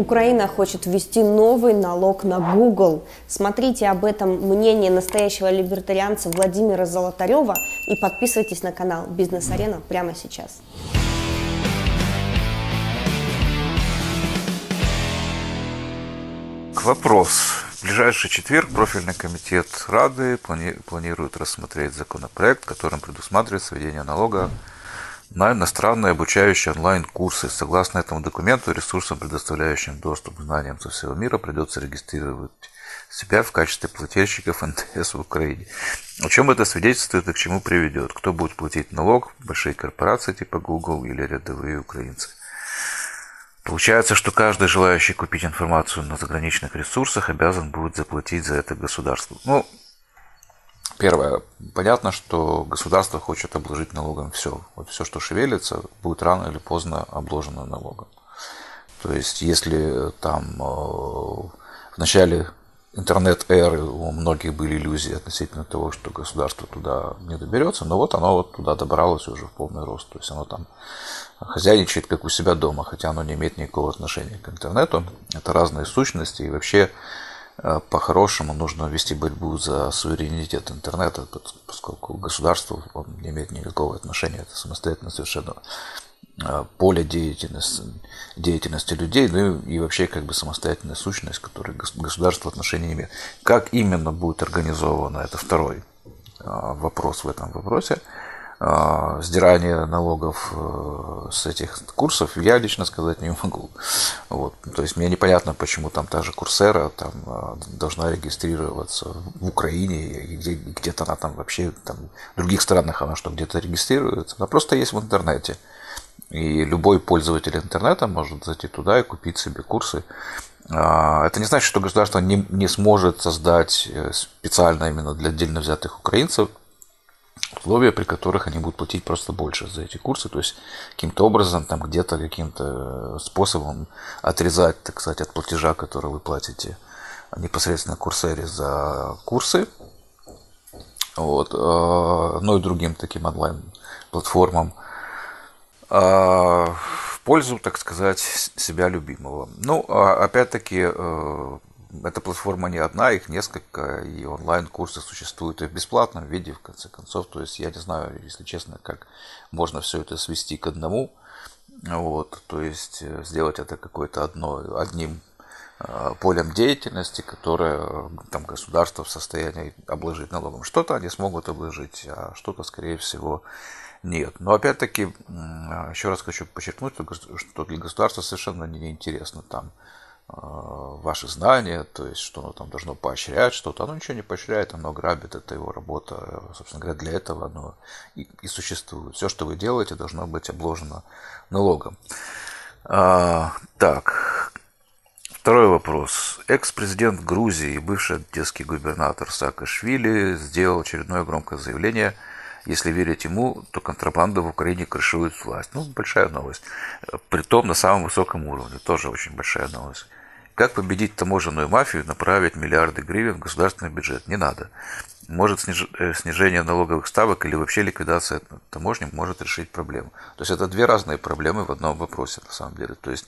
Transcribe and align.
Украина 0.00 0.48
хочет 0.48 0.86
ввести 0.86 1.22
новый 1.22 1.74
налог 1.74 2.24
на 2.24 2.40
Google. 2.40 3.04
Смотрите 3.28 3.86
об 3.88 4.06
этом 4.06 4.30
мнение 4.30 4.90
настоящего 4.90 5.50
либертарианца 5.50 6.30
Владимира 6.30 6.86
Золотарева 6.86 7.54
и 7.86 8.00
подписывайтесь 8.00 8.62
на 8.62 8.72
канал 8.72 9.04
Бизнес-арена 9.08 9.82
прямо 9.90 10.14
сейчас. 10.14 10.62
Вопрос. 16.82 17.28
В 17.74 17.84
ближайший 17.84 18.30
четверг 18.30 18.70
профильный 18.70 19.12
комитет 19.12 19.66
Рады 19.86 20.36
плани- 20.36 20.80
планирует 20.86 21.36
рассмотреть 21.36 21.92
законопроект, 21.92 22.64
которым 22.64 23.00
предусматривается 23.00 23.74
введение 23.74 24.02
налога 24.02 24.48
на 25.30 25.52
иностранные 25.52 26.10
обучающие 26.10 26.74
онлайн-курсы. 26.74 27.48
Согласно 27.48 28.00
этому 28.00 28.20
документу, 28.20 28.72
ресурсам, 28.72 29.18
предоставляющим 29.18 29.98
доступ 29.98 30.36
к 30.36 30.40
знаниям 30.40 30.80
со 30.80 30.90
всего 30.90 31.14
мира, 31.14 31.38
придется 31.38 31.80
регистрировать 31.80 32.50
себя 33.10 33.42
в 33.42 33.52
качестве 33.52 33.88
плательщиков 33.88 34.62
НТС 34.66 35.14
в 35.14 35.20
Украине. 35.20 35.66
О 36.22 36.28
чем 36.28 36.50
это 36.50 36.64
свидетельствует 36.64 37.28
и 37.28 37.32
к 37.32 37.36
чему 37.36 37.60
приведет? 37.60 38.12
Кто 38.12 38.32
будет 38.32 38.56
платить 38.56 38.92
налог? 38.92 39.32
Большие 39.38 39.74
корпорации 39.74 40.32
типа 40.32 40.58
Google 40.58 41.04
или 41.04 41.22
рядовые 41.22 41.78
украинцы? 41.78 42.30
Получается, 43.62 44.14
что 44.14 44.30
каждый 44.32 44.68
желающий 44.68 45.12
купить 45.12 45.44
информацию 45.44 46.04
на 46.06 46.16
заграничных 46.16 46.74
ресурсах 46.74 47.28
обязан 47.28 47.70
будет 47.70 47.94
заплатить 47.94 48.44
за 48.44 48.54
это 48.54 48.74
государству. 48.74 49.38
Ну, 49.44 49.66
Первое. 51.00 51.40
Понятно, 51.74 52.12
что 52.12 52.64
государство 52.64 53.18
хочет 53.18 53.56
обложить 53.56 53.94
налогом 53.94 54.30
все. 54.32 54.60
Вот 54.76 54.90
все, 54.90 55.04
что 55.04 55.18
шевелится, 55.18 55.80
будет 56.02 56.22
рано 56.22 56.48
или 56.48 56.58
поздно 56.58 57.04
обложено 57.10 57.64
налогом. 57.64 58.06
То 59.02 59.12
есть, 59.12 59.40
если 59.40 60.10
там 60.20 60.56
э, 60.58 60.62
в 60.62 61.96
начале 61.96 62.50
интернет-эры 62.92 63.82
у 63.82 64.10
многих 64.10 64.52
были 64.52 64.76
иллюзии 64.76 65.14
относительно 65.14 65.64
того, 65.64 65.90
что 65.90 66.10
государство 66.10 66.66
туда 66.66 67.14
не 67.20 67.38
доберется, 67.38 67.86
но 67.86 67.96
вот 67.96 68.14
оно 68.14 68.34
вот 68.34 68.52
туда 68.52 68.74
добралось 68.74 69.26
уже 69.26 69.46
в 69.46 69.52
полный 69.52 69.84
рост. 69.84 70.08
То 70.10 70.18
есть 70.18 70.30
оно 70.30 70.44
там 70.44 70.66
хозяйничает 71.38 72.08
как 72.08 72.24
у 72.24 72.28
себя 72.28 72.54
дома, 72.54 72.84
хотя 72.84 73.10
оно 73.10 73.22
не 73.22 73.34
имеет 73.34 73.56
никакого 73.56 73.88
отношения 73.88 74.38
к 74.38 74.50
интернету. 74.50 75.04
Это 75.32 75.52
разные 75.54 75.86
сущности 75.86 76.42
и 76.42 76.50
вообще 76.50 76.90
Э, 76.90 76.94
по-хорошему 77.90 78.54
нужно 78.54 78.86
вести 78.86 79.14
борьбу 79.14 79.58
за 79.58 79.90
суверенитет 79.90 80.70
интернета, 80.70 81.26
поскольку 81.66 82.14
государство 82.14 82.82
он 82.94 83.06
не 83.20 83.30
имеет 83.30 83.50
никакого 83.50 83.96
отношения, 83.96 84.38
это 84.38 84.56
самостоятельно 84.56 85.10
совершенно 85.10 85.54
э, 86.42 86.64
поле 86.78 87.04
деятельности, 87.04 87.82
деятельности 88.36 88.94
людей, 88.94 89.28
ну 89.28 89.60
и 89.60 89.78
вообще 89.78 90.06
как 90.06 90.24
бы 90.24 90.32
самостоятельная 90.32 90.94
сущность, 90.94 91.40
которой 91.40 91.76
государство 91.76 92.50
отношения 92.50 92.88
не 92.88 92.92
имеет. 92.94 93.10
Как 93.42 93.68
именно 93.72 94.12
будет 94.12 94.42
организовано, 94.42 95.18
это 95.18 95.36
второй 95.36 95.78
э, 95.78 95.82
вопрос 96.44 97.24
в 97.24 97.28
этом 97.28 97.50
вопросе. 97.52 98.00
А, 98.62 99.22
сдирание 99.22 99.86
налогов 99.86 100.52
э, 100.54 101.28
с 101.32 101.46
этих 101.46 101.78
курсов, 101.94 102.36
я 102.36 102.58
лично 102.58 102.84
сказать 102.84 103.22
не 103.22 103.34
могу. 103.42 103.70
Вот. 104.28 104.52
То 104.76 104.82
есть 104.82 104.98
мне 104.98 105.08
непонятно, 105.08 105.54
почему 105.54 105.88
там 105.88 106.06
та 106.06 106.22
же 106.22 106.32
Курсера 106.32 106.90
там, 106.90 107.10
а, 107.26 107.58
должна 107.68 108.10
регистрироваться 108.10 109.16
в 109.40 109.48
Украине, 109.48 110.08
и 110.08 110.36
где, 110.36 110.56
где-то 110.56 111.04
она 111.04 111.16
там 111.16 111.32
вообще, 111.36 111.72
там, 111.84 111.96
в 112.34 112.36
других 112.36 112.60
странах 112.60 113.00
она 113.00 113.16
что, 113.16 113.30
где-то 113.30 113.60
регистрируется. 113.60 114.36
Она 114.38 114.46
просто 114.46 114.76
есть 114.76 114.92
в 114.92 115.00
интернете. 115.00 115.56
И 116.28 116.62
любой 116.62 117.00
пользователь 117.00 117.56
интернета 117.56 118.08
может 118.08 118.44
зайти 118.44 118.68
туда 118.68 119.00
и 119.00 119.04
купить 119.04 119.38
себе 119.38 119.62
курсы. 119.62 120.04
А, 120.68 121.26
это 121.26 121.40
не 121.40 121.46
значит, 121.46 121.66
что 121.66 121.80
государство 121.80 122.18
не, 122.18 122.44
не 122.50 122.68
сможет 122.68 123.22
создать 123.22 123.88
э, 123.90 124.12
специально 124.12 124.84
именно 124.90 125.14
для 125.14 125.30
отдельно 125.30 125.60
взятых 125.60 125.98
украинцев 125.98 126.50
условия, 127.56 127.92
при 127.92 128.04
которых 128.04 128.46
они 128.46 128.58
будут 128.58 128.76
платить 128.76 129.04
просто 129.04 129.32
больше 129.32 129.68
за 129.68 129.82
эти 129.82 129.96
курсы, 129.96 130.28
то 130.28 130.38
есть 130.38 130.56
каким-то 130.92 131.26
образом, 131.26 131.64
там 131.64 131.80
где-то 131.80 132.18
каким-то 132.18 133.18
способом 133.18 133.86
отрезать, 134.22 134.82
так 134.82 135.00
сказать, 135.00 135.20
от 135.20 135.32
платежа, 135.32 135.74
который 135.74 136.10
вы 136.10 136.20
платите 136.20 136.76
непосредственно 137.36 137.96
курсере 137.96 138.46
за 138.46 139.16
курсы, 139.24 139.66
вот, 141.16 141.52
ну 141.52 142.56
и 142.56 142.60
другим 142.60 142.94
таким 142.94 143.26
онлайн-платформам, 143.26 144.72
а, 145.90 146.74
в 147.20 147.20
пользу, 147.24 147.58
так 147.58 147.76
сказать, 147.76 148.20
себя 148.20 148.88
любимого. 148.88 149.48
Ну, 149.56 149.84
а 149.88 150.24
опять-таки, 150.24 150.86
э, 150.86 151.58
эта 152.04 152.20
платформа 152.20 152.68
не 152.68 152.78
одна, 152.78 153.10
их 153.10 153.28
несколько, 153.28 153.98
и 153.98 154.24
онлайн-курсы 154.24 155.00
существуют 155.00 155.62
и 155.62 155.66
в 155.66 155.72
бесплатном 155.72 156.26
виде, 156.26 156.52
в 156.52 156.60
конце 156.60 156.88
концов. 156.88 157.26
То 157.28 157.40
есть 157.40 157.58
я 157.58 157.70
не 157.70 157.78
знаю, 157.78 158.20
если 158.22 158.44
честно, 158.44 158.78
как 158.82 159.06
можно 159.50 159.80
все 159.80 160.00
это 160.00 160.16
свести 160.16 160.56
к 160.56 160.66
одному. 160.66 161.12
Вот, 161.82 162.42
то 162.46 162.60
есть 162.60 162.98
э, 163.00 163.24
сделать 163.24 163.58
это 163.58 163.76
какое-то 163.76 164.22
одно, 164.22 164.76
одним 164.76 165.20
э, 165.78 166.12
полем 166.20 166.52
деятельности, 166.52 167.22
которое 167.22 167.80
э, 167.80 168.08
там 168.30 168.44
государство 168.44 169.02
в 169.02 169.10
состоянии 169.10 169.74
обложить 169.86 170.30
налогом. 170.30 170.62
Что-то 170.62 170.94
они 170.94 171.08
смогут 171.08 171.48
обложить, 171.48 172.06
а 172.06 172.32
что-то, 172.34 172.64
скорее 172.64 172.98
всего, 172.98 173.42
нет. 174.02 174.40
Но 174.40 174.52
опять-таки, 174.52 175.14
еще 175.90 176.08
раз 176.10 176.20
хочу 176.22 176.44
подчеркнуть, 176.46 176.94
что 177.36 177.64
для 177.64 177.78
государства 177.78 178.20
совершенно 178.20 178.64
неинтересно 178.64 179.42
там 179.42 179.70
ваши 180.32 181.28
знания, 181.28 181.84
то 181.84 182.06
есть 182.06 182.20
что 182.20 182.40
оно 182.40 182.52
там 182.52 182.68
должно 182.68 182.94
поощрять 182.94 183.54
что-то. 183.54 183.84
Оно 183.84 183.94
ничего 183.94 184.14
не 184.14 184.22
поощряет, 184.22 184.74
оно 184.74 184.92
грабит, 184.92 185.34
это 185.34 185.54
его 185.54 185.72
работа. 185.72 186.42
Собственно 186.54 186.80
говоря, 186.80 186.98
для 186.98 187.12
этого 187.12 187.46
оно 187.46 187.74
и, 188.14 188.28
и 188.42 188.46
существует. 188.46 189.16
Все, 189.16 189.28
что 189.28 189.46
вы 189.46 189.56
делаете, 189.56 189.94
должно 189.94 190.26
быть 190.26 190.48
обложено 190.48 191.02
налогом. 191.50 191.96
А, 192.84 193.52
так, 193.78 194.52
второй 195.30 195.68
вопрос. 195.68 196.40
Экс-президент 196.46 197.20
Грузии 197.24 197.74
и 197.74 197.78
бывший 197.78 198.16
одесский 198.16 198.64
губернатор 198.64 199.30
Саакашвили 199.30 200.36
сделал 200.36 200.80
очередное 200.80 201.24
громкое 201.24 201.58
заявление– 201.58 202.14
если 202.66 202.90
верить 202.90 203.24
ему, 203.24 203.64
то 203.70 203.80
контрабанда 203.80 204.42
в 204.42 204.46
Украине 204.46 204.84
крышует 204.84 205.32
власть. 205.44 205.70
Ну, 205.72 205.84
большая 205.84 206.28
новость. 206.28 206.62
Притом 207.28 207.66
на 207.66 207.74
самом 207.74 208.04
высоком 208.04 208.46
уровне. 208.46 208.78
Тоже 208.78 209.08
очень 209.08 209.32
большая 209.32 209.68
новость. 209.68 210.06
Как 210.60 210.72
победить 210.72 211.16
таможенную 211.16 211.70
мафию, 211.70 212.04
направить 212.04 212.54
миллиарды 212.54 213.00
гривен 213.00 213.36
в 213.36 213.38
государственный 213.38 213.90
бюджет? 213.90 214.28
Не 214.28 214.36
надо. 214.36 214.68
Может 215.26 215.66
э, 215.66 216.12
снижение 216.12 216.62
налоговых 216.62 217.06
ставок 217.06 217.46
или 217.46 217.54
вообще 217.54 217.80
ликвидация 217.80 218.42
таможни 218.68 219.08
может 219.10 219.40
решить 219.40 219.70
проблему. 219.70 220.12
То 220.36 220.42
есть 220.42 220.50
это 220.50 220.68
две 220.68 220.84
разные 220.84 221.16
проблемы 221.16 221.64
в 221.64 221.72
одном 221.72 221.96
вопросе 221.96 222.42
на 222.46 222.52
самом 222.52 222.74
деле. 222.74 222.94
То 223.00 223.10
есть 223.10 223.26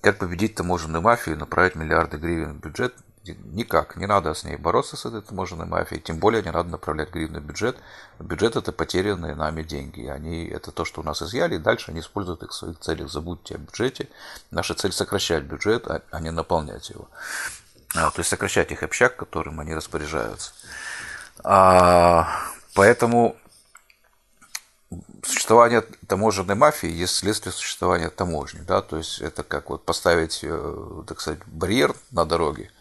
как 0.00 0.18
победить 0.18 0.56
таможенную 0.56 1.00
мафию, 1.00 1.38
направить 1.38 1.76
миллиарды 1.76 2.16
гривен 2.16 2.54
в 2.54 2.58
бюджет, 2.58 2.92
никак. 3.32 3.96
Не 3.96 4.06
надо 4.06 4.34
с 4.34 4.44
ней 4.44 4.56
бороться, 4.56 4.96
с 4.96 5.06
этой 5.06 5.22
таможенной 5.22 5.66
мафией. 5.66 6.00
Тем 6.00 6.18
более 6.18 6.42
не 6.42 6.50
надо 6.50 6.68
направлять 6.68 7.10
гривны 7.10 7.40
в 7.40 7.44
бюджет. 7.44 7.76
Бюджет– 8.18 8.56
это 8.56 8.72
потерянные 8.72 9.34
нами 9.34 9.62
деньги. 9.62 10.06
Они, 10.06 10.46
это 10.46 10.70
то, 10.70 10.84
что 10.84 11.00
у 11.00 11.04
нас 11.04 11.22
изъяли, 11.22 11.56
и 11.56 11.58
дальше 11.58 11.90
они 11.90 12.00
используют 12.00 12.42
их 12.42 12.50
в 12.50 12.54
своих 12.54 12.78
целях. 12.80 13.10
Забудьте 13.10 13.54
о 13.54 13.58
бюджете. 13.58 14.08
Наша 14.50 14.74
цель– 14.74 14.92
сокращать 14.92 15.44
бюджет, 15.44 15.86
а, 15.86 16.02
а 16.10 16.20
не 16.20 16.30
наполнять 16.30 16.90
его. 16.90 17.08
А, 17.94 18.10
то 18.10 18.20
есть 18.20 18.28
сокращать 18.28 18.70
их 18.72 18.82
общак, 18.82 19.16
которым 19.16 19.60
они 19.60 19.74
распоряжаются. 19.74 20.52
А, 21.42 22.28
поэтому 22.74 23.36
существование 25.22 25.82
таможенной 26.06 26.54
мафии 26.54 26.90
есть 26.90 27.14
следствие 27.14 27.52
существования 27.52 28.10
таможни. 28.10 28.60
Да? 28.60 28.82
То 28.82 28.98
есть 28.98 29.20
это 29.20 29.42
как 29.42 29.70
вот 29.70 29.84
поставить, 29.84 30.40
э, 30.42 31.02
так 31.06 31.20
сказать, 31.20 31.40
барьер 31.46 31.94
на 32.10 32.26
дороге– 32.26 32.70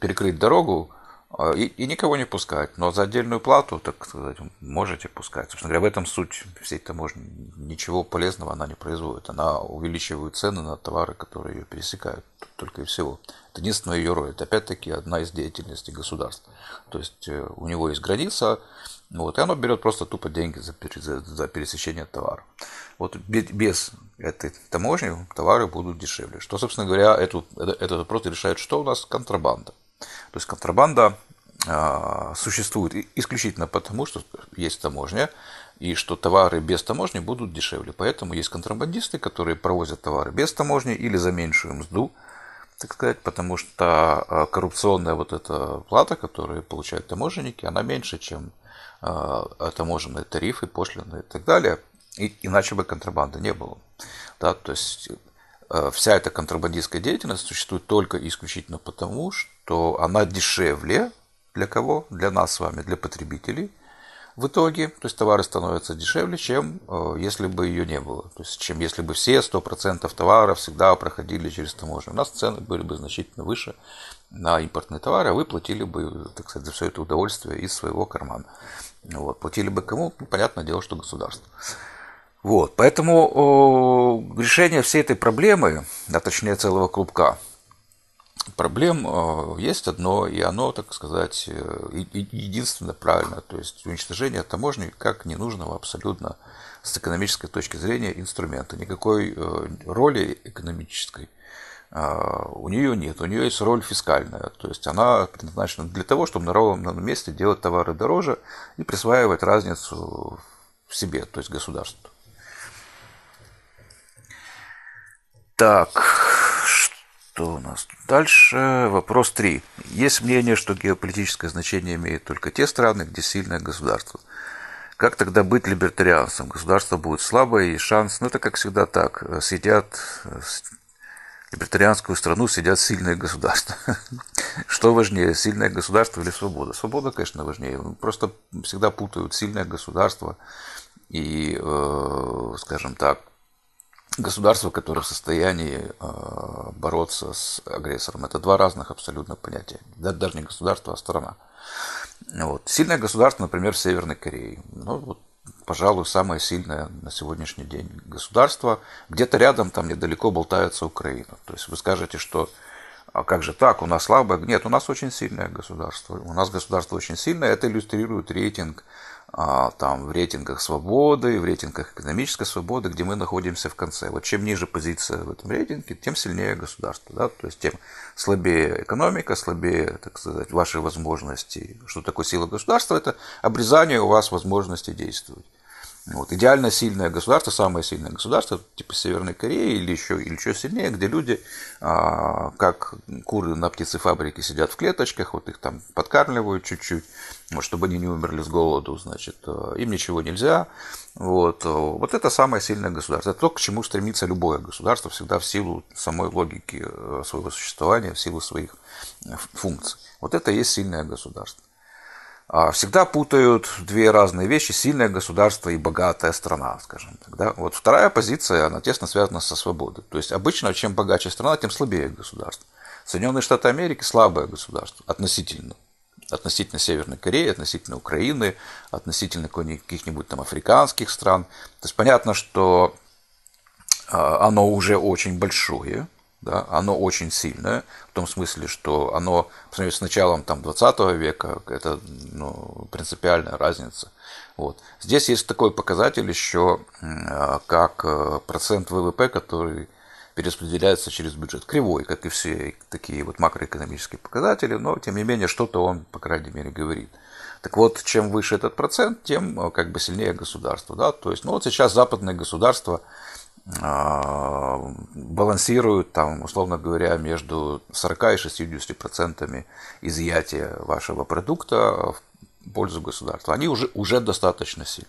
перекрыть 0.00 0.38
дорогу 0.38 0.90
а, 1.30 1.52
и, 1.52 1.66
и 1.66 1.86
никого 1.86 2.16
не 2.16 2.24
пускать. 2.24 2.78
Но 2.78 2.92
за 2.92 3.02
отдельную 3.02 3.40
плату, 3.40 3.78
так 3.78 4.04
сказать, 4.06 4.38
можете 4.60 5.08
пускать. 5.08 5.50
Собственно 5.50 5.74
говоря, 5.74 5.88
в 5.88 5.92
этом 5.92 6.06
суть 6.06 6.44
всей 6.62 6.78
таможни. 6.78 7.22
Ничего 7.56 8.04
полезного 8.04 8.52
она 8.52 8.66
не 8.66 8.74
производит. 8.74 9.28
Она 9.28 9.58
увеличивает 9.58 10.36
цены 10.36 10.62
на 10.62 10.76
товары, 10.76 11.14
которые 11.14 11.58
ее 11.58 11.64
пересекают. 11.64 12.24
Только 12.56 12.82
и 12.82 12.84
всего. 12.84 13.20
Это 13.52 13.60
единственная 13.60 13.98
ее 13.98 14.12
роль. 14.12 14.30
Это 14.30 14.44
опять-таки 14.44 14.90
одна 14.90 15.20
из 15.20 15.30
деятельностей 15.30 15.92
государства. 15.92 16.52
То 16.90 16.98
есть 16.98 17.28
э, 17.28 17.46
у 17.56 17.68
него 17.68 17.88
есть 17.88 18.00
граница, 18.00 18.60
вот, 19.10 19.38
и 19.38 19.40
оно 19.40 19.54
берет 19.54 19.80
просто 19.80 20.04
тупо 20.04 20.28
деньги 20.28 20.58
за, 20.58 20.74
за, 20.96 21.20
за 21.20 21.48
пересечение 21.48 22.06
товара. 22.06 22.42
Вот 22.98 23.16
без 23.16 23.92
этой 24.18 24.52
таможни 24.70 25.12
товары 25.34 25.66
будут 25.66 25.98
дешевле. 25.98 26.40
Что, 26.40 26.58
собственно 26.58 26.86
говоря, 26.86 27.14
эту, 27.14 27.44
этот 27.56 27.98
вопрос 27.98 28.26
решает, 28.26 28.58
что 28.58 28.80
у 28.80 28.84
нас 28.84 29.04
контрабанда. 29.04 29.72
То 29.98 30.36
есть 30.36 30.46
контрабанда 30.46 31.16
э, 31.66 32.32
существует 32.34 33.06
исключительно 33.14 33.66
потому, 33.66 34.06
что 34.06 34.22
есть 34.56 34.80
таможня, 34.80 35.30
и 35.78 35.94
что 35.94 36.16
товары 36.16 36.60
без 36.60 36.82
таможни 36.82 37.18
будут 37.18 37.52
дешевле. 37.52 37.92
Поэтому 37.92 38.34
есть 38.34 38.48
контрабандисты, 38.48 39.18
которые 39.18 39.56
провозят 39.56 40.00
товары 40.00 40.32
без 40.32 40.52
таможни 40.52 40.94
или 40.94 41.16
за 41.16 41.32
меньшую 41.32 41.74
мзду, 41.74 42.12
так 42.78 42.92
сказать, 42.92 43.20
потому 43.20 43.56
что 43.56 44.26
э, 44.28 44.46
коррупционная 44.50 45.14
вот 45.14 45.32
эта 45.32 45.78
плата, 45.88 46.16
которую 46.16 46.62
получают 46.62 47.06
таможенники, 47.06 47.66
она 47.66 47.82
меньше, 47.82 48.18
чем 48.18 48.52
таможенные 49.76 50.24
тарифы, 50.24 50.66
пошлины 50.66 51.18
и 51.18 51.22
так 51.22 51.44
далее. 51.44 51.78
И, 52.16 52.34
иначе 52.40 52.74
бы 52.74 52.82
контрабанды 52.82 53.38
не 53.40 53.52
было. 53.52 53.76
Да, 54.40 54.54
то 54.54 54.72
есть 54.72 55.10
вся 55.92 56.16
эта 56.16 56.30
контрабандистская 56.30 57.00
деятельность 57.00 57.46
существует 57.46 57.86
только 57.86 58.16
и 58.16 58.26
исключительно 58.26 58.78
потому, 58.78 59.30
что 59.32 60.00
она 60.00 60.24
дешевле 60.24 61.12
для 61.54 61.66
кого? 61.66 62.06
Для 62.08 62.30
нас 62.30 62.52
с 62.52 62.60
вами, 62.60 62.80
для 62.80 62.96
потребителей– 62.96 63.70
в 64.36 64.48
итоге, 64.48 64.88
то 64.88 65.06
есть 65.06 65.16
товары 65.16 65.42
становятся 65.42 65.94
дешевле, 65.94 66.36
чем 66.36 66.78
э, 66.88 67.16
если 67.18 67.46
бы 67.46 67.66
ее 67.66 67.86
не 67.86 68.00
было. 68.00 68.22
То 68.34 68.42
есть, 68.42 68.60
чем 68.60 68.80
если 68.80 69.00
бы 69.00 69.14
все 69.14 69.38
100% 69.38 70.14
товаров 70.14 70.58
всегда 70.58 70.94
проходили 70.94 71.48
через 71.48 71.72
таможню. 71.72 72.12
У 72.12 72.16
нас 72.16 72.28
цены 72.28 72.60
были 72.60 72.82
бы 72.82 72.96
значительно 72.96 73.44
выше 73.44 73.74
на 74.30 74.60
импортные 74.60 75.00
товары, 75.00 75.30
а 75.30 75.32
вы 75.32 75.46
платили 75.46 75.84
бы, 75.84 76.28
так 76.34 76.50
сказать, 76.50 76.66
за 76.66 76.72
все 76.72 76.86
это 76.86 77.00
удовольствие 77.00 77.60
из 77.60 77.72
своего 77.72 78.04
кармана. 78.04 78.44
Вот. 79.04 79.40
Платили 79.40 79.70
бы 79.70 79.80
кому? 79.80 80.12
Ну, 80.18 80.26
понятное 80.26 80.64
дело, 80.64 80.82
что 80.82 80.96
государство. 80.96 81.46
Вот. 82.42 82.76
Поэтому 82.76 84.34
решение 84.36 84.82
всей 84.82 85.00
этой 85.00 85.16
проблемы, 85.16 85.86
а 86.12 86.20
точнее 86.20 86.56
целого 86.56 86.88
клубка, 86.88 87.38
проблем 88.54 89.06
э, 89.06 89.60
есть 89.60 89.88
одно, 89.88 90.26
и 90.26 90.40
оно, 90.40 90.72
так 90.72 90.92
сказать, 90.92 91.48
э, 91.48 91.88
единственно 91.92 92.94
правильно. 92.94 93.40
То 93.40 93.58
есть 93.58 93.84
уничтожение 93.86 94.42
таможни 94.42 94.92
как 94.98 95.24
ненужного 95.24 95.76
абсолютно 95.76 96.36
с 96.82 96.96
экономической 96.96 97.48
точки 97.48 97.76
зрения 97.76 98.18
инструмента. 98.18 98.76
Никакой 98.76 99.34
э, 99.36 99.68
роли 99.86 100.38
экономической 100.44 101.28
у 101.92 102.68
нее 102.68 102.96
нет. 102.96 103.20
У 103.20 103.26
нее 103.26 103.44
есть 103.44 103.60
роль 103.60 103.80
фискальная. 103.80 104.50
То 104.58 104.68
есть 104.68 104.86
она 104.88 105.26
предназначена 105.26 105.88
для 105.88 106.02
того, 106.02 106.26
чтобы 106.26 106.44
на 106.44 106.52
ровном 106.52 107.02
месте 107.02 107.30
делать 107.30 107.60
товары 107.60 107.94
дороже 107.94 108.38
и 108.76 108.82
присваивать 108.82 109.44
разницу 109.44 110.38
в 110.88 110.96
себе, 110.96 111.24
то 111.24 111.38
есть 111.38 111.48
государству. 111.48 112.10
Так, 115.54 115.88
что 117.36 117.56
у 117.56 117.58
нас 117.58 117.86
дальше? 118.08 118.88
Вопрос 118.90 119.30
3. 119.32 119.62
Есть 119.90 120.22
мнение, 120.22 120.56
что 120.56 120.72
геополитическое 120.72 121.50
значение 121.50 121.96
имеют 121.96 122.24
только 122.24 122.50
те 122.50 122.66
страны, 122.66 123.02
где 123.02 123.20
сильное 123.20 123.60
государство. 123.60 124.20
Как 124.96 125.16
тогда 125.16 125.44
быть 125.44 125.66
либертарианцем? 125.66 126.48
Государство 126.48 126.96
будет 126.96 127.20
слабое, 127.20 127.66
и 127.66 127.76
шанс, 127.76 128.22
ну 128.22 128.28
это 128.28 128.38
как 128.38 128.56
всегда 128.56 128.86
так, 128.86 129.22
сидят, 129.42 130.00
либертарианскую 131.52 132.16
страну 132.16 132.48
сидят 132.48 132.80
сильные 132.80 133.16
государства. 133.16 133.76
Что 134.66 134.94
важнее, 134.94 135.34
сильное 135.34 135.68
государство 135.68 136.22
или 136.22 136.30
свобода? 136.30 136.72
Свобода, 136.72 137.10
конечно, 137.10 137.44
важнее. 137.44 137.78
Просто 138.00 138.32
всегда 138.64 138.90
путают 138.90 139.34
сильное 139.34 139.66
государство 139.66 140.38
и, 141.10 141.58
э, 141.60 142.54
скажем 142.56 142.94
так, 142.94 143.20
государство, 144.18 144.70
которое 144.70 145.00
в 145.00 145.06
состоянии 145.06 145.80
э, 146.00 146.70
бороться 146.76 147.32
с 147.32 147.62
агрессором. 147.66 148.24
Это 148.24 148.38
два 148.38 148.56
разных 148.56 148.90
абсолютно 148.90 149.36
понятия. 149.36 149.80
Даже 149.96 150.36
не 150.36 150.44
государство, 150.44 150.92
а 150.92 150.96
страна. 150.96 151.36
Вот. 152.32 152.62
Сильное 152.66 152.98
государство, 152.98 153.44
например, 153.44 153.72
в 153.72 153.78
Северной 153.78 154.16
Корее. 154.16 154.62
Ну, 154.72 154.98
вот, 154.98 155.20
пожалуй, 155.64 156.06
самое 156.06 156.40
сильное 156.40 156.88
на 157.02 157.10
сегодняшний 157.10 157.64
день 157.64 157.90
государство. 158.06 158.80
Где-то 159.08 159.36
рядом, 159.36 159.70
там 159.70 159.88
недалеко 159.88 160.30
болтается 160.30 160.86
Украина. 160.86 161.36
То 161.44 161.54
есть 161.54 161.68
вы 161.68 161.76
скажете, 161.76 162.18
что 162.18 162.48
а 163.16 163.24
как 163.24 163.42
же 163.42 163.54
так, 163.54 163.80
у 163.80 163.86
нас 163.86 164.04
слабое? 164.04 164.38
Нет, 164.38 164.66
у 164.66 164.68
нас 164.68 164.90
очень 164.90 165.10
сильное 165.10 165.48
государство. 165.48 166.18
У 166.18 166.34
нас 166.34 166.50
государство 166.50 166.96
очень 166.96 167.16
сильное. 167.16 167.50
Это 167.50 167.66
иллюстрирует 167.66 168.30
рейтинг 168.30 168.82
а, 168.82 168.84
там, 169.32 170.06
в 170.06 170.12
рейтингах 170.12 170.60
свободы, 170.60 171.38
в 171.40 171.44
рейтингах 171.44 171.92
экономической 171.92 172.44
свободы, 172.44 172.88
где 172.88 173.04
мы 173.04 173.16
находимся 173.16 173.68
в 173.68 173.74
конце. 173.74 174.08
Вот 174.10 174.24
чем 174.24 174.44
ниже 174.44 174.66
позиция 174.66 175.18
в 175.18 175.30
этом 175.30 175.50
рейтинге, 175.50 175.94
тем 175.94 176.16
сильнее 176.16 176.54
государство. 176.54 177.14
Да? 177.14 177.28
То 177.28 177.46
есть 177.46 177.58
тем 177.58 177.74
слабее 178.14 178.82
экономика, 178.82 179.34
слабее, 179.34 179.98
так 180.02 180.18
сказать, 180.18 180.52
ваши 180.52 180.80
возможности. 180.80 181.76
Что 181.86 182.02
такое 182.02 182.24
сила 182.24 182.46
государства? 182.46 182.96
Это 182.96 183.16
обрезание 183.42 184.00
у 184.00 184.08
вас 184.08 184.32
возможности 184.32 184.92
действовать. 184.92 185.44
Вот. 186.06 186.32
Идеально 186.32 186.70
сильное 186.70 187.10
государство, 187.10 187.50
самое 187.50 187.82
сильное 187.82 188.12
государство, 188.12 188.60
типа 188.76 188.94
Северной 188.94 189.34
Кореи 189.34 189.76
или 189.76 189.90
еще, 189.90 190.22
или 190.22 190.34
еще 190.34 190.54
сильнее, 190.54 190.90
где 190.90 191.08
люди, 191.08 191.42
а, 191.80 192.52
как 192.58 192.94
куры 193.24 193.56
на 193.56 193.68
птицефабрике, 193.70 194.40
сидят 194.40 194.70
в 194.70 194.76
клеточках, 194.76 195.34
вот 195.34 195.48
их 195.48 195.58
там 195.58 195.82
подкармливают 195.94 196.62
чуть-чуть, 196.62 197.04
чтобы 197.58 197.86
они 197.86 197.98
не 197.98 198.06
умерли 198.06 198.40
с 198.40 198.46
голоду, 198.46 198.96
значит, 198.96 199.36
э, 199.46 199.74
им 199.78 199.90
ничего 199.90 200.22
нельзя. 200.22 200.68
Вот, 201.16 201.64
вот 201.64 202.14
это 202.14 202.30
самое 202.30 202.62
сильное 202.62 202.90
государство. 202.90 203.30
Это 203.30 203.40
то, 203.40 203.50
к 203.50 203.58
чему 203.58 203.82
стремится 203.82 204.26
любое 204.26 204.58
государство, 204.58 205.10
всегда 205.10 205.40
в 205.40 205.44
силу 205.44 205.82
самой 205.92 206.28
логики 206.28 206.84
э, 206.86 207.22
своего 207.24 207.50
существования, 207.50 208.12
в 208.12 208.20
силу 208.20 208.40
своих 208.40 208.76
э, 209.24 209.30
функций. 209.54 209.98
Вот 210.20 210.34
это 210.34 210.52
и 210.52 210.56
есть 210.56 210.70
сильное 210.70 211.02
государство. 211.02 211.65
А, 212.48 212.70
всегда 212.70 213.04
путают 213.04 213.68
две 213.80 214.10
разные 214.10 214.46
вещи, 214.46 214.70
сильное 214.70 215.08
государство 215.08 215.70
и 215.70 215.76
богатая 215.76 216.32
страна, 216.32 216.78
скажем 216.80 217.16
так. 217.24 217.36
Да? 217.36 217.52
Вот 217.56 217.74
вторая 217.74 218.08
позиция, 218.08 218.66
она 218.66 218.80
тесно 218.80 219.08
связана 219.08 219.40
со 219.40 219.56
свободой. 219.56 220.04
То 220.08 220.16
есть 220.16 220.30
обычно, 220.30 220.72
чем 220.72 220.94
богаче 220.94 221.30
страна, 221.30 221.56
тем 221.56 221.70
слабее 221.70 222.08
государство. 222.08 222.64
Соединенные 223.04 223.42
Штаты 223.42 223.68
Америки 223.68 224.04
слабое 224.04 224.46
государство 224.46 225.04
относительно. 225.08 225.74
Относительно 226.30 226.78
Северной 226.78 227.16
Кореи, 227.16 227.48
относительно 227.48 227.96
Украины, 227.96 228.56
относительно 228.90 229.48
каких-нибудь 229.48 230.28
там 230.28 230.40
африканских 230.40 231.10
стран. 231.10 231.44
То 231.80 231.86
есть 231.86 231.94
понятно, 231.96 232.34
что 232.34 232.94
а, 234.08 234.46
оно 234.46 234.68
уже 234.68 234.96
очень 234.96 235.38
большое, 235.38 236.06
да, 236.40 236.66
оно 236.70 236.98
очень 236.98 237.30
сильное, 237.30 237.84
в 238.10 238.12
том 238.12 238.26
смысле, 238.26 238.66
что 238.66 239.14
оно, 239.14 239.44
по 239.70 239.76
сравнению 239.76 239.96
с 239.96 240.00
началом 240.00 240.42
там, 240.42 240.62
20 240.62 241.00
века, 241.16 241.62
это 241.66 241.98
ну, 242.32 242.88
принципиальная 242.90 243.56
разница. 243.56 244.10
Вот. 244.56 244.80
Здесь 245.00 245.28
есть 245.28 245.46
такой 245.46 245.70
показатель 245.70 246.28
еще, 246.28 246.80
как 247.66 248.04
э, 248.04 248.40
процент 248.46 248.90
ВВП, 248.90 249.28
который 249.28 249.88
перераспределяется 250.34 251.10
через 251.10 251.34
бюджет. 251.34 251.64
Кривой, 251.64 252.04
как 252.04 252.26
и 252.26 252.28
все 252.28 252.74
такие 252.90 253.24
вот 253.24 253.38
макроэкономические 253.38 254.18
показатели, 254.18 254.74
но 254.74 254.98
тем 254.98 255.16
не 255.16 255.24
менее 255.24 255.48
что-то 255.48 255.82
он, 255.82 256.04
по 256.12 256.18
крайней 256.18 256.50
мере, 256.50 256.70
говорит. 256.70 257.08
Так 257.62 257.76
вот, 257.76 258.02
чем 258.04 258.30
выше 258.30 258.54
этот 258.54 258.76
процент, 258.76 259.22
тем 259.24 259.58
э, 259.58 259.70
как 259.70 259.90
бы 259.90 259.98
сильнее 259.98 260.32
государство. 260.32 260.94
Да? 260.94 261.12
То 261.12 261.30
есть, 261.30 261.44
ну 261.44 261.52
вот 261.52 261.64
сейчас 261.64 261.92
западные 261.92 262.36
государства 262.36 263.00
а, 263.02 263.35
балансируют, 265.14 266.12
там, 266.12 266.42
условно 266.42 266.78
говоря, 266.78 267.16
между 267.16 267.82
40 267.90 268.34
и 268.34 268.36
60 268.36 268.96
процентами 268.96 269.66
изъятия 270.00 270.76
вашего 270.78 271.24
продукта 271.24 271.76
в 271.76 272.22
пользу 272.72 273.00
государства. 273.00 273.54
Они 273.54 273.66
уже, 273.66 273.90
уже 273.94 274.20
достаточно 274.20 274.84
сильны. 274.84 275.08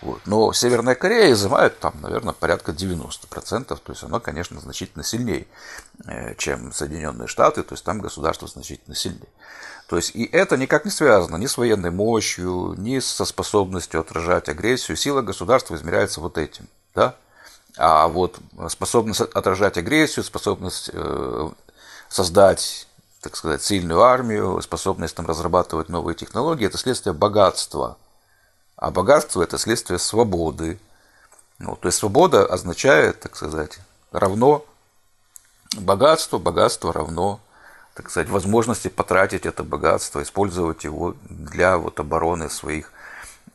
Вот. 0.00 0.20
Но 0.26 0.52
Северная 0.52 0.94
Корея 0.94 1.32
изымает 1.32 1.80
там, 1.80 1.94
наверное, 2.00 2.32
порядка 2.32 2.72
90%, 2.72 3.64
то 3.66 3.80
есть 3.88 4.04
оно, 4.04 4.20
конечно, 4.20 4.60
значительно 4.60 5.02
сильнее, 5.04 5.46
э, 6.06 6.34
чем 6.36 6.72
Соединенные 6.72 7.26
Штаты, 7.26 7.64
то 7.64 7.74
есть 7.74 7.84
там 7.84 7.98
государство 7.98 8.46
значительно 8.46 8.94
сильнее. 8.94 9.28
То 9.88 9.96
есть 9.96 10.14
и 10.14 10.24
это 10.24 10.56
никак 10.56 10.84
не 10.84 10.90
связано 10.90 11.36
ни 11.36 11.46
с 11.46 11.58
военной 11.58 11.90
мощью, 11.90 12.74
ни 12.78 13.00
со 13.00 13.24
способностью 13.24 14.00
отражать 14.00 14.48
агрессию. 14.48 14.96
Сила 14.96 15.20
государства 15.22 15.74
измеряется 15.74 16.20
вот 16.20 16.38
этим. 16.38 16.68
Да? 16.94 17.16
А 17.78 18.08
вот 18.08 18.40
способность 18.68 19.20
отражать 19.20 19.78
агрессию, 19.78 20.24
способность 20.24 20.90
э, 20.92 21.50
создать, 22.08 22.88
так 23.20 23.36
сказать, 23.36 23.62
сильную 23.62 24.02
армию, 24.02 24.60
способность 24.62 25.14
там, 25.14 25.26
разрабатывать 25.26 25.88
новые 25.88 26.16
технологии, 26.16 26.66
это 26.66 26.76
следствие 26.76 27.12
богатства. 27.12 27.96
А 28.76 28.90
богатство– 28.90 29.42
это 29.44 29.58
следствие 29.58 30.00
свободы. 30.00 30.80
Ну, 31.60 31.76
то 31.76 31.86
есть 31.86 31.98
свобода 31.98 32.44
означает, 32.44 33.20
так 33.20 33.36
сказать, 33.36 33.78
равно 34.10 34.64
богатство, 35.76 36.38
богатство 36.38 36.92
равно, 36.92 37.38
так 37.94 38.10
сказать, 38.10 38.28
возможности 38.28 38.88
потратить 38.88 39.46
это 39.46 39.62
богатство, 39.62 40.20
использовать 40.20 40.82
его 40.82 41.14
для 41.28 41.78
вот 41.78 42.00
обороны 42.00 42.50
своих 42.50 42.92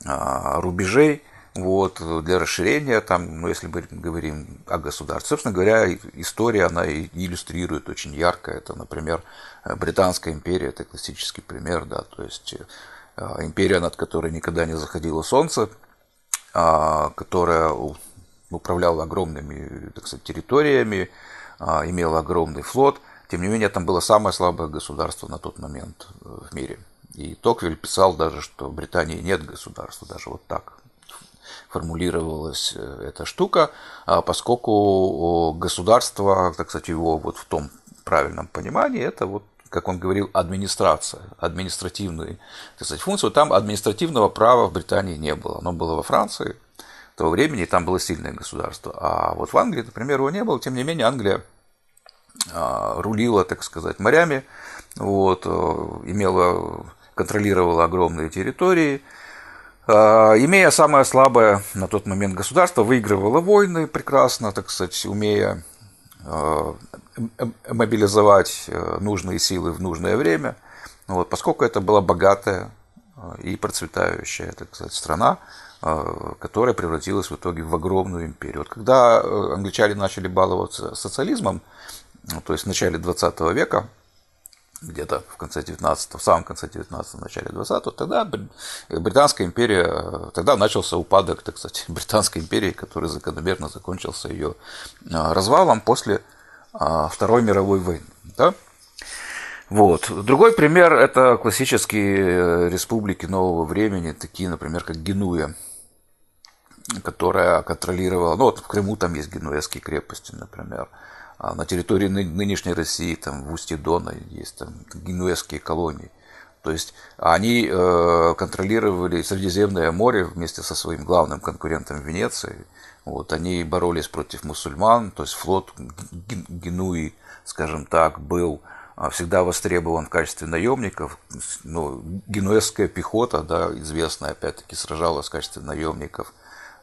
а, 0.06 0.62
рубежей– 0.62 1.22
вот, 1.56 2.02
для 2.24 2.40
расширения, 2.40 3.00
там, 3.02 3.42
ну, 3.42 3.48
если 3.48 3.68
мы 3.68 3.86
говорим 3.92 4.60
о 4.68 4.78
государстве. 4.78 5.30
Собственно 5.30 5.54
говоря, 5.54 5.94
история, 6.14 6.66
она 6.66 6.86
иллюстрирует 6.88 7.90
очень 7.90 8.14
ярко. 8.16 8.52
Это, 8.52 8.78
например, 8.78 9.22
Британская 9.64 10.34
империя, 10.34 10.68
это 10.68 10.84
классический 10.84 11.42
пример, 11.42 11.86
да, 11.86 12.02
то 12.02 12.24
есть 12.24 12.56
э, 13.18 13.24
империя, 13.40 13.80
над 13.80 13.96
которой 13.96 14.32
никогда 14.32 14.66
не 14.66 14.76
заходило 14.76 15.22
солнце, 15.22 15.70
а, 16.54 17.10
которая 17.12 17.72
управляла 18.50 19.04
огромными 19.04 19.90
так 19.96 20.08
сказать, 20.08 20.24
территориями, 20.24 21.10
а, 21.60 21.88
имела 21.88 22.20
огромный 22.20 22.62
флот– 22.62 23.00
Тем 23.34 23.42
не 23.42 23.48
менее, 23.48 23.70
там 23.70 23.88
было 23.88 24.00
самое 24.00 24.32
слабое 24.32 24.68
государство 24.68 25.28
на 25.28 25.40
тот 25.40 25.58
момент 25.58 26.08
э, 26.24 26.38
в 26.52 26.54
мире. 26.54 26.78
И 27.16 27.34
Токвиль 27.34 27.76
писал 27.76 28.14
даже, 28.14 28.42
что 28.42 28.70
в 28.70 28.74
Британии 28.76 29.22
нет 29.22 29.44
государства, 29.44 30.08
даже 30.08 30.30
вот 30.30 30.46
так 30.46 30.78
формулировалась 31.70 32.74
э, 32.76 33.06
эта 33.08 33.26
штука, 33.26 33.72
а 34.06 34.22
поскольку 34.22 35.54
государство, 35.54 36.54
так 36.56 36.70
сказать, 36.70 36.90
его 36.90 37.18
вот 37.18 37.38
в 37.38 37.46
том 37.46 37.70
правильном 38.04 38.48
понимании, 38.48 39.02
это 39.02 39.26
вот 39.26 39.44
как 39.70 39.88
он 39.88 39.98
говорил, 39.98 40.30
администрация, 40.34 41.24
административные 41.40 42.38
так 42.78 42.86
сказать, 42.86 43.02
функции. 43.02 43.30
Там 43.30 43.52
административного 43.52 44.30
права 44.30 44.68
в 44.68 44.72
Британии 44.72 45.18
не 45.18 45.34
было. 45.34 45.58
Оно 45.58 45.74
было 45.74 45.96
во 45.96 46.04
Франции 46.04 46.58
того 47.16 47.32
времени, 47.32 47.64
и 47.64 47.66
там 47.66 47.84
было 47.84 48.00
сильное 48.00 48.34
государство. 48.34 48.94
А 48.96 49.34
вот 49.34 49.52
в 49.52 49.58
Англии, 49.58 49.82
например, 49.82 50.20
его 50.20 50.30
не 50.30 50.44
было. 50.44 50.60
Тем 50.60 50.76
не 50.76 50.84
менее, 50.84 51.08
Англия 51.08 51.42
а, 52.52 53.02
рулила, 53.02 53.46
так 53.46 53.64
сказать, 53.64 54.00
морями, 54.00 54.44
вот, 54.96 55.44
э, 55.46 55.50
имела, 55.50 56.86
контролировала 57.16 57.86
огромные 57.86 58.30
территории, 58.30 59.02
имея 59.88 60.72
самое 60.72 61.04
слабое 61.06 61.62
на 61.74 61.88
тот 61.88 62.06
момент 62.06 62.36
государство, 62.36 62.84
выигрывала 62.84 63.42
войны 63.42 63.88
прекрасно, 63.88 64.52
так 64.52 64.70
сказать, 64.70 65.06
умея 65.06 65.64
а, 66.26 66.76
мобилизовать 67.70 68.66
э, 68.68 68.98
нужные 69.02 69.40
силы 69.40 69.72
в 69.72 69.82
нужное 69.82 70.16
время. 70.16 70.56
Вот, 71.08 71.30
поскольку 71.30 71.66
это 71.66 71.82
была 71.82 72.02
богатая 72.02 72.72
э, 73.18 73.42
и 73.44 73.56
процветающая 73.56 74.52
так 74.54 74.74
сказать, 74.74 74.94
страна, 74.94 75.40
э, 75.82 76.34
которая 76.40 76.74
превратилась 76.74 77.30
в 77.30 77.36
итоге 77.36 77.64
в 77.64 77.76
огромную 77.76 78.26
империю. 78.26 78.60
Вот 78.60 78.70
когда 78.70 79.20
англичане 79.20 79.96
начали 79.96 80.28
баловаться 80.28 80.96
социализмом, 80.96 81.62
ну, 82.32 82.42
то 82.42 82.54
есть 82.54 82.64
в 82.64 82.68
начале 82.68 82.98
20 82.98 83.40
века, 83.54 83.88
где-то 84.88 85.24
в 85.30 85.38
конце 85.38 85.64
19 85.64 86.14
в 86.16 86.22
самом 86.22 86.44
конце 86.44 86.68
19 86.68 87.22
начале 87.22 87.48
20 87.50 87.96
тогда 87.96 88.30
Британская 88.90 89.46
империя, 89.46 90.32
тогда 90.34 90.56
начался 90.58 90.98
упадок, 90.98 91.42
так 91.42 91.58
сказать, 91.58 91.86
Британской 91.88 92.42
империи, 92.42 92.72
который 92.72 93.10
закономерно 93.10 93.70
закончился 93.70 94.28
ее 94.30 94.56
развалом 95.10 95.82
после 95.82 96.22
а, 96.74 97.08
Второй 97.08 97.42
мировой 97.42 97.80
войны. 97.80 98.06
Да? 98.38 98.54
Вот. 99.70 100.12
Другой 100.26 100.54
пример– 100.54 100.94
это 100.94 101.38
классические 101.38 102.18
э, 102.18 102.70
республики 102.70 103.26
нового 103.26 103.66
времени, 103.66 104.12
такие, 104.12 104.50
например, 104.50 104.84
как 104.84 104.98
Генуя, 104.98 105.56
которая 107.04 107.62
контролировала, 107.64 108.36
ну 108.36 108.44
вот 108.46 108.60
в 108.60 108.68
Крыму 108.68 108.96
там 108.98 109.14
есть 109.14 109.34
генуэзские 109.34 109.82
крепости, 109.82 110.36
например, 110.36 110.90
а 111.44 111.56
на 111.56 111.66
территории 111.66 112.08
нынешней 112.08 112.72
России, 112.72 113.16
там 113.16 113.44
в 113.44 113.52
устье 113.52 113.76
Дона 113.76 114.14
есть 114.30 114.60
там 114.60 114.74
генуэзские 114.94 115.60
колонии. 115.60 116.10
То 116.62 116.72
есть 116.72 116.94
они 117.18 117.68
э, 117.70 118.34
контролировали 118.38 119.22
Средиземное 119.22 119.92
море 119.92 120.24
вместе 120.24 120.62
со 120.62 120.74
своим 120.74 121.04
главным 121.04 121.42
конкурентом 121.42 122.02
Венецией, 122.02 122.66
вот, 123.04 123.34
они 123.34 123.66
боролись 123.66 124.08
против 124.08 124.46
мусульман, 124.46 125.12
то 125.12 125.24
есть 125.24 125.34
флот 125.34 125.74
Генуи, 126.48 127.14
скажем 127.44 127.86
так, 127.88 128.22
был 128.22 128.62
а, 128.96 129.10
всегда 129.10 129.44
востребован 129.44 130.06
в 130.06 130.10
качестве 130.10 130.48
наемников. 130.48 131.18
Ну, 131.66 132.02
генуэзская 132.28 132.88
пехота, 132.88 133.44
да, 133.44 133.70
известная, 133.80 134.32
опять-таки, 134.32 134.78
сражалась 134.78 135.28
в 135.28 135.32
качестве 135.32 135.62
наемников 135.62 136.34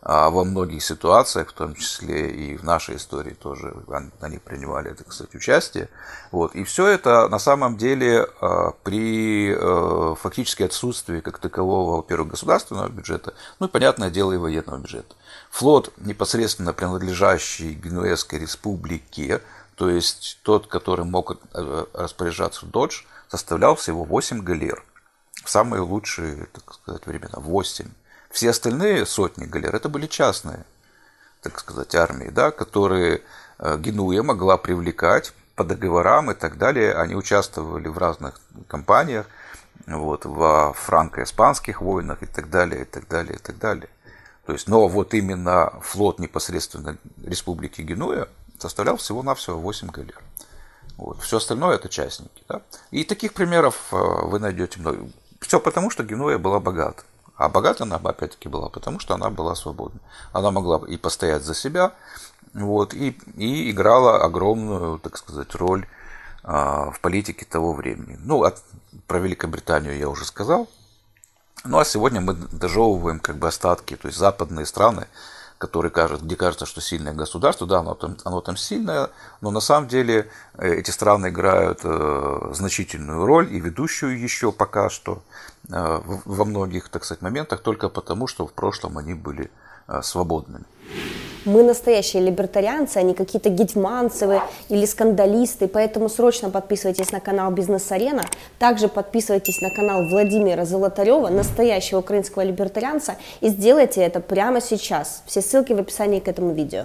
во 0.03 0.45
многих 0.45 0.83
ситуациях, 0.83 1.51
в 1.51 1.53
том 1.53 1.75
числе 1.75 2.31
и 2.31 2.57
в 2.57 2.65
нашей 2.65 2.97
истории 2.97 3.35
тоже 3.35 3.75
они 4.21 4.39
принимали, 4.39 4.95
так 4.95 5.13
сказать, 5.13 5.35
участие. 5.35 5.91
Вот. 6.31 6.55
И 6.55 6.65
все 6.65 6.87
это 6.87 7.29
на 7.29 7.39
самом 7.39 7.77
деле 7.77 8.27
а, 8.41 8.71
при 8.83 9.55
э, 9.55 10.15
фактически 10.17 10.63
отсутствии 10.63 11.21
как 11.21 11.39
такового, 11.39 11.97
во-первых, 11.97 12.31
государственного 12.31 12.89
бюджета, 12.89 13.35
ну 13.59 13.67
и, 13.67 13.71
понятное 13.71 14.11
дело, 14.11 14.33
и 14.33 14.39
военного 14.39 14.79
бюджета. 14.79 15.15
Флот, 15.51 15.93
непосредственно 15.99 16.73
принадлежащий 16.73 17.75
Генуэзской 17.75 18.39
республике, 18.39 19.43
то 19.75 19.91
есть 19.91 20.39
тот, 20.43 20.67
который 20.67 21.05
мог 21.05 21.37
э, 21.53 21.85
распоряжаться 21.93 22.65
Додж, 22.65 23.03
составлял 23.29 23.77
всего 23.77 24.05
8 24.05 24.43
галер. 24.43 24.83
В 25.45 25.51
самые 25.51 25.81
лучшие, 25.81 26.47
так 26.53 26.75
сказать, 26.75 27.07
времена 27.07 27.39
8. 27.39 27.87
Все 28.31 28.51
остальные 28.51 29.07
сотни 29.07 29.45
галер 29.45 29.75
это 29.75 29.89
были 29.89 30.07
частные, 30.07 30.65
так 31.43 31.59
сказать, 31.59 31.95
армии, 31.95 32.29
да, 32.29 32.51
которые 32.51 33.23
э, 33.59 33.77
Генуя 33.79 34.23
могла 34.23 34.57
привлекать 34.57 35.33
по 35.57 35.65
договорам 35.65 36.31
и 36.31 36.35
так 36.35 36.57
далее. 36.57 36.95
Они 36.95 37.15
участвовали 37.15 37.89
в 37.89 37.99
разных 37.99 38.41
кампаниях, 38.69 39.27
вот, 39.87 40.25
во 40.25 40.73
франко-испанских 40.73 41.81
войнах 41.81 42.23
и 42.23 42.27
так 42.27 42.51
далее, 42.51 42.83
и 42.83 42.85
так 42.85 43.09
далее, 43.09 43.35
и 43.35 43.39
так 43.39 43.59
далее. 43.59 43.89
То 44.47 44.53
есть, 44.53 44.69
но 44.69 44.89
вот 44.89 45.13
именно 45.15 45.73
флот 45.83 46.19
непосредственно 46.19 46.97
Республики 47.25 47.83
Генуя 47.83 48.29
составлял 48.59 48.97
всего-навсего 48.97 49.59
8 49.59 49.89
галер. 49.89 50.23
Вот. 50.97 51.21
Все 51.23 51.39
остальное 51.39 51.77
это 51.77 51.89
частники. 51.89 52.45
Да? 52.49 52.63
И 52.91 53.05
таких 53.05 53.33
примеров 53.33 53.77
э, 53.93 53.97
вы 53.97 54.39
найдете 54.39 54.81
много. 54.81 55.09
Все 55.41 55.59
потому, 55.59 55.91
что 55.91 56.05
Генуя 56.05 56.39
была 56.39 56.61
богата. 56.61 57.03
А 57.41 57.49
богата 57.49 57.85
она, 57.85 57.97
опять-таки, 57.97 58.51
была 58.51 58.69
потому, 58.69 58.99
что 59.01 59.15
она 59.15 59.31
была 59.31 59.55
свободна. 59.55 59.99
Она 60.35 60.51
могла 60.51 60.79
и 60.87 60.99
постоять 60.99 61.43
за 61.43 61.55
себя, 61.55 61.95
вот, 62.53 62.93
и, 62.93 63.19
и 63.35 63.71
играла 63.71 64.23
огромную, 64.23 64.99
так 64.99 65.17
сказать, 65.17 65.55
роль 65.55 65.87
а, 66.43 66.91
в 66.91 67.01
политике 67.01 67.47
того 67.47 67.73
времени. 67.73 68.19
Ну, 68.21 68.43
от, 68.43 68.63
про 69.07 69.21
Великобританию 69.21 69.97
я 69.97 70.11
уже 70.11 70.27
сказал. 70.27 70.69
Ну 71.65 71.79
а 71.79 71.87
сегодня 71.87 72.21
мы 72.21 72.35
дожевываем 72.35 73.21
как 73.21 73.37
бы 73.37 73.49
остатки, 73.49 73.97
то 73.97 74.09
есть 74.09 74.19
западные 74.19 74.67
страны, 74.67 75.07
которые 75.61 75.93
кажут, 75.93 76.23
где 76.23 76.37
кажется, 76.37 76.65
что 76.65 76.81
сильное 76.81 77.13
государство, 77.13 77.67
да, 77.67 77.81
оно 77.81 77.95
там, 77.95 78.17
оно 78.25 78.41
там 78.41 78.57
сильное, 78.57 79.11
но 79.43 79.51
на 79.51 79.61
самом 79.61 79.89
деле 79.89 80.31
э, 80.55 80.77
эти 80.77 80.91
страны 80.91 81.29
играют 81.29 81.81
э, 81.85 82.51
значительную 82.55 83.27
роль 83.27 83.53
и 83.53 83.61
ведущую 83.61 84.19
еще 84.19 84.53
пока 84.53 84.89
что 84.89 85.23
э, 85.69 86.01
во 86.25 86.45
многих, 86.47 86.89
так 86.89 87.05
сказать, 87.05 87.21
моментах 87.21 87.61
только 87.61 87.91
потому, 87.91 88.27
что 88.27 88.47
в 88.47 88.55
прошлом 88.55 88.97
они 88.97 89.13
были 89.13 89.51
свободными. 90.03 90.65
Мы 91.47 91.63
настоящие 91.63 92.23
либертарианцы, 92.23 92.99
а 92.99 93.03
не 93.03 93.15
какие-то 93.15 93.49
гетьманцевы 93.49 94.43
или 94.69 94.85
скандалисты, 94.85 95.69
поэтому 95.69 96.09
срочно 96.09 96.51
подписывайтесь 96.51 97.13
на 97.13 97.21
канал 97.21 97.51
Бизнес-Арена, 97.51 98.25
также 98.59 98.89
подписывайтесь 98.89 99.61
на 99.63 99.71
канал 99.71 100.05
Владимира 100.11 100.67
Золотарева, 100.67 101.29
настоящего 101.29 102.01
украинского 102.01 102.43
либертарианца, 102.43 103.17
и 103.41 103.49
сделайте 103.49 104.03
это 104.03 104.21
прямо 104.21 104.61
сейчас. 104.61 105.23
Все 105.27 105.41
ссылки 105.41 105.73
в 105.73 105.79
описании 105.79 106.21
к 106.21 106.29
этому 106.29 106.53
видео. 106.53 106.85